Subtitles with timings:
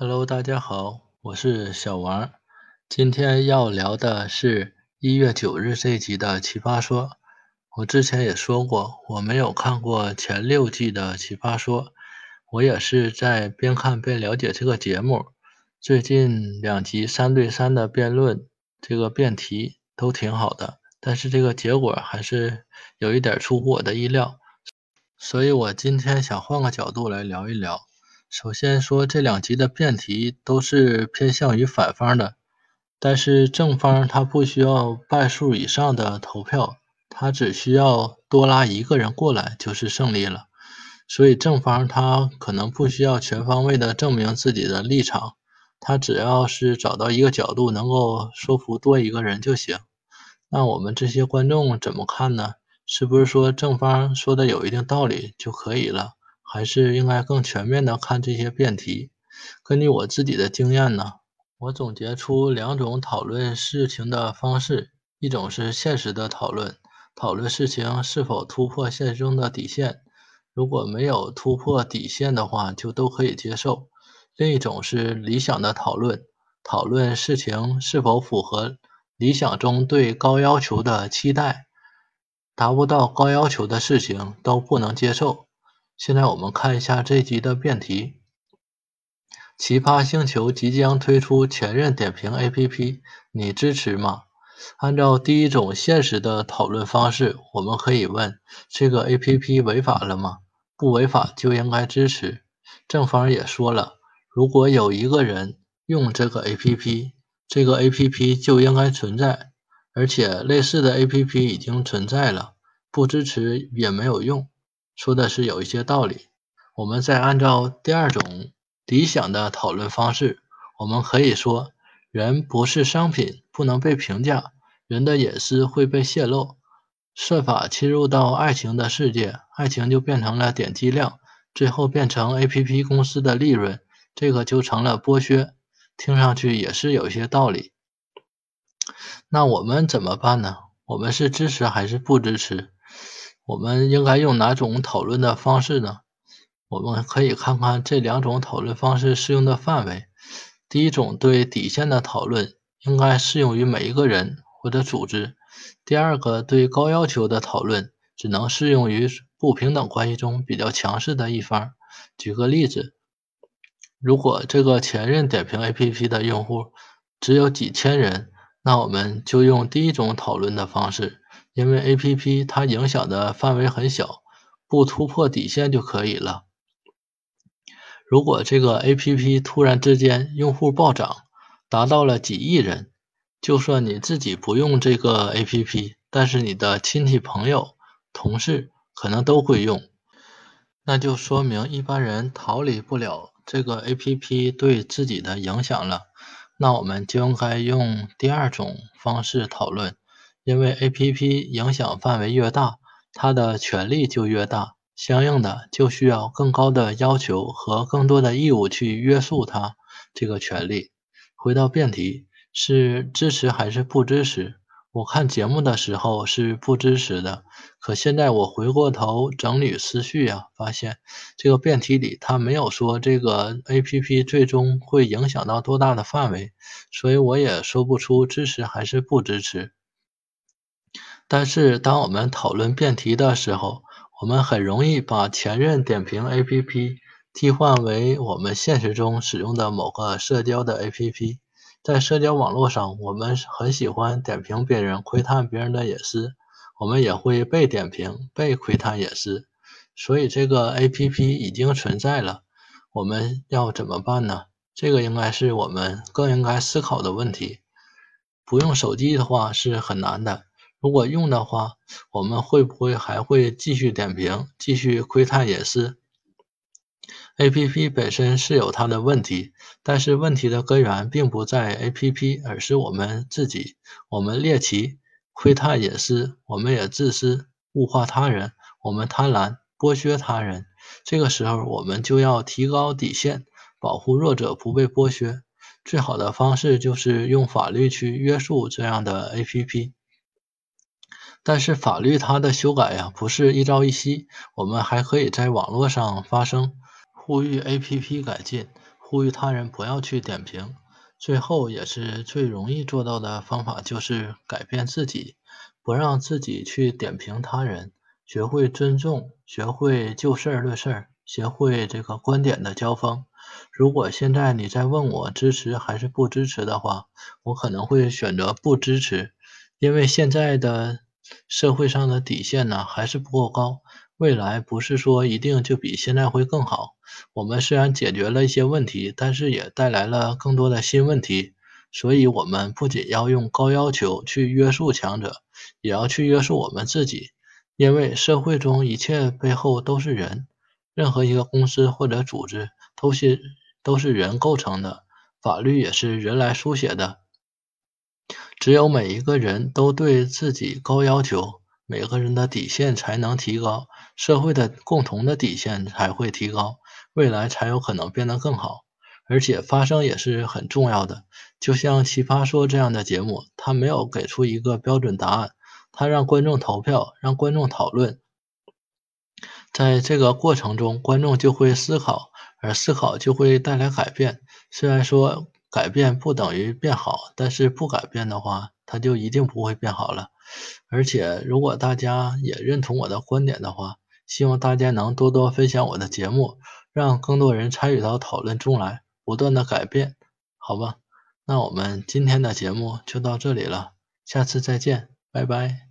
[0.00, 2.30] Hello，大家好，我是小王。
[2.88, 7.06] 今天要聊的是一月九日这一集的《奇葩说》。
[7.76, 11.86] 我之前也说过，我没有看过前六季的《奇葩说》，
[12.52, 15.32] 我也是在边看边了解这个节目。
[15.80, 18.46] 最近两集三对三的辩论，
[18.80, 22.66] 这个辩题都挺好的，但是这个结果还是
[22.98, 24.38] 有一点出乎我的意料，
[25.18, 27.87] 所以我今天想换个角度来聊一聊。
[28.30, 32.34] 首先说，这两集的辩题都是偏向于反方的，
[33.00, 36.76] 但是正方他不需要半数以上的投票，
[37.08, 40.44] 他只需要多拉一个人过来就是胜利了。
[41.08, 45.32] 所以正方他可能不需要全方位的证明自己的立场，
[45.80, 49.78] 他只要是找到一个角度能够说服多一个人就行。
[50.50, 52.52] 那我们这些观众怎么看呢？
[52.84, 56.12] 是不是说正方说的有一定道理就可以了？
[56.50, 59.10] 还是应该更全面的看这些辩题。
[59.62, 61.12] 根据我自己的经验呢，
[61.58, 66.76] 我总结出两种讨论事情的方式：一种是现实的讨论，
[67.14, 70.00] 讨论事情是否突破现实中的底线，
[70.54, 73.88] 如果没有突破底线的话，就都可以接受；
[74.36, 76.22] 另一种是理想的讨论，
[76.62, 78.76] 讨论事情是否符合
[79.16, 81.66] 理想中对高要求的期待，
[82.54, 85.47] 达不到高要求的事情都不能接受。
[85.98, 88.20] 现在我们看一下这集的辩题：
[89.58, 93.00] 奇葩星球即将推出前任点评 APP，
[93.32, 94.22] 你支持吗？
[94.76, 98.38] 按照第一种现实的讨论方式，我们可以问：
[98.68, 100.38] 这个 APP 违法了吗？
[100.76, 102.42] 不违法就应该支持。
[102.86, 103.94] 正方也说了，
[104.30, 107.10] 如果有一个人用这个 APP，
[107.48, 109.50] 这个 APP 就应该存在，
[109.94, 112.54] 而且类似的 APP 已经存在了，
[112.92, 114.48] 不支持也没有用。
[114.98, 116.26] 说的是有一些道理，
[116.74, 118.50] 我们再按照第二种
[118.84, 120.42] 理想的讨论方式，
[120.76, 121.70] 我们可以说，
[122.10, 124.52] 人不是商品，不能被评价，
[124.88, 126.56] 人的隐私会被泄露，
[127.14, 131.20] 设法侵入到爱情的世界，爱情就变成了点击量，
[131.54, 133.78] 最后变成 APP 公司的利润，
[134.16, 135.54] 这个就成了剥削，
[135.96, 137.70] 听上去也是有一些道理。
[139.28, 140.56] 那我们怎么办呢？
[140.86, 142.72] 我们是支持还是不支持？
[143.48, 146.00] 我们应该用哪种讨论的方式呢？
[146.68, 150.04] 我们可以看看这两种讨论方式适用的范围。
[150.68, 155.32] 第一种对底线的讨论应该适用于每一个人或者组织；
[155.86, 161.70] 第二个对高要求的讨论只能适用于不平等关系中比较强势的一方。
[162.18, 162.92] 举个例子，
[163.98, 166.74] 如果这个前任点评 APP 的用户
[167.18, 168.30] 只有几千人，
[168.60, 171.22] 那我们就用第一种讨论的方式。
[171.58, 174.22] 因为 A P P 它影响的范围很小，
[174.68, 176.44] 不突破底线就可以了。
[178.06, 181.16] 如果这个 A P P 突然之间用户暴涨，
[181.68, 182.92] 达到了几亿人，
[183.40, 187.74] 就算你自己不用这个 A P P，但是你的亲戚朋友、
[188.12, 189.82] 同事可能都会用，
[190.84, 196.02] 那就说明一般人逃离不了这个 A P P 对自己的影响了。
[196.56, 199.96] 那我们就应该用第二种方式讨论。
[200.48, 202.78] 因为 A P P 影响范围越大，
[203.12, 209.76] 它的权力就越大，相应的就需要更高的要求和更多的义务去约束它
[210.14, 210.90] 这个权利。
[211.36, 214.54] 回到辩题，是支持还是不支持？
[214.90, 217.44] 我看节目的时候是不支持的，
[217.78, 220.96] 可现在我回过头整理思绪啊，发现
[221.36, 226.52] 这个辩题里他没有说这个 A P P 最终会影响到多大的范围，
[226.90, 229.72] 所以我也说不出支持还是不支持。
[231.30, 233.82] 但是，当我们讨论辩题的时候，
[234.22, 236.96] 我们很容易把前任点评 APP
[237.34, 241.36] 替换为我们现实中使用的某个社交的 APP。
[241.82, 246.32] 在社交网络上，我们很喜欢点评别人、窥探别人的隐私，
[246.80, 249.46] 我们也会被点评、被窥探隐私。
[249.94, 252.42] 所以，这个 APP 已经存在了，
[252.92, 254.44] 我们要怎么办呢？
[254.74, 257.60] 这个应该是我们更应该思考的问题。
[258.46, 260.47] 不用手机的话是很难的。
[260.80, 261.72] 如果用的话，
[262.12, 265.98] 我们会不会还会继续点评、继续窥探隐私
[267.38, 269.52] ？A P P 本身是有它的问题，
[269.82, 273.76] 但是问题的根源并不在 A P P，而是我们自己。
[274.08, 274.98] 我们猎奇、
[275.32, 278.52] 窥探隐私，我们也自私、物化他人，
[278.82, 280.66] 我们贪婪、剥削他人。
[281.04, 283.46] 这个时候，我们就要提高底线，
[283.80, 285.42] 保护弱者不被剥削。
[285.84, 289.92] 最好的方式就是用法律去约束这样的 A P P。
[291.42, 294.28] 但是法律它的修改呀，不是一朝一夕。
[294.54, 296.74] 我们还可以在网络上发声，
[297.12, 298.68] 呼吁 APP 改进，
[298.98, 300.74] 呼吁他人不要去点评。
[301.18, 305.36] 最后也是最容易做到的方法，就是改变自己，
[305.82, 307.92] 不让自己去点评他人，
[308.24, 313.24] 学会尊重，学会就事论事，学会这个观点的交锋。
[313.72, 317.06] 如果现在你在问我支持还是不支持的话，
[317.42, 319.32] 我可能会选择不支持，
[319.78, 321.00] 因为现在的
[321.48, 323.82] 社会上的底线呢还是不够高，
[324.16, 326.96] 未来不是说一定就比现在会更好。
[327.32, 331.54] 我们虽然解决了一些问题，但是也带来了更多的新问题，
[331.90, 335.36] 所以我们不仅要用高要求去约束强者，
[335.80, 337.30] 也要去约束我们自己，
[337.76, 340.46] 因为社会中一切背后都是人，
[340.94, 343.40] 任何一个公司或者组织都是
[343.82, 345.04] 都是人构成的，
[345.40, 347.20] 法律也是人来书写的，
[348.58, 356.78] 只有每一个人都对自己高要求，每个人的底线才能提高，社会的共同的底线才会提高。
[357.14, 358.82] 未来才有可能变得更好，
[359.28, 361.24] 而且发声也是很重要的。
[361.58, 365.50] 就像奇葩说这样的节目，它没有给出一个标准答案，
[365.90, 368.20] 它让观众投票，让观众讨论。
[369.72, 374.40] 在这个过程中，观众就会思考，而思考就会带来改变。
[374.70, 380.28] 虽然说改变不等于变好，但是不改变的话，它就一定不会变好了。
[380.90, 386.58] 而且，如果大家也认同我的观点的话，希望大家能多多分享我的节目。
[386.94, 390.16] 让更多人参与到讨论中来，不断的改变，
[390.56, 390.96] 好吧？
[391.44, 393.92] 那我们今天的节目就到这里了，
[394.24, 395.87] 下次再见，拜拜。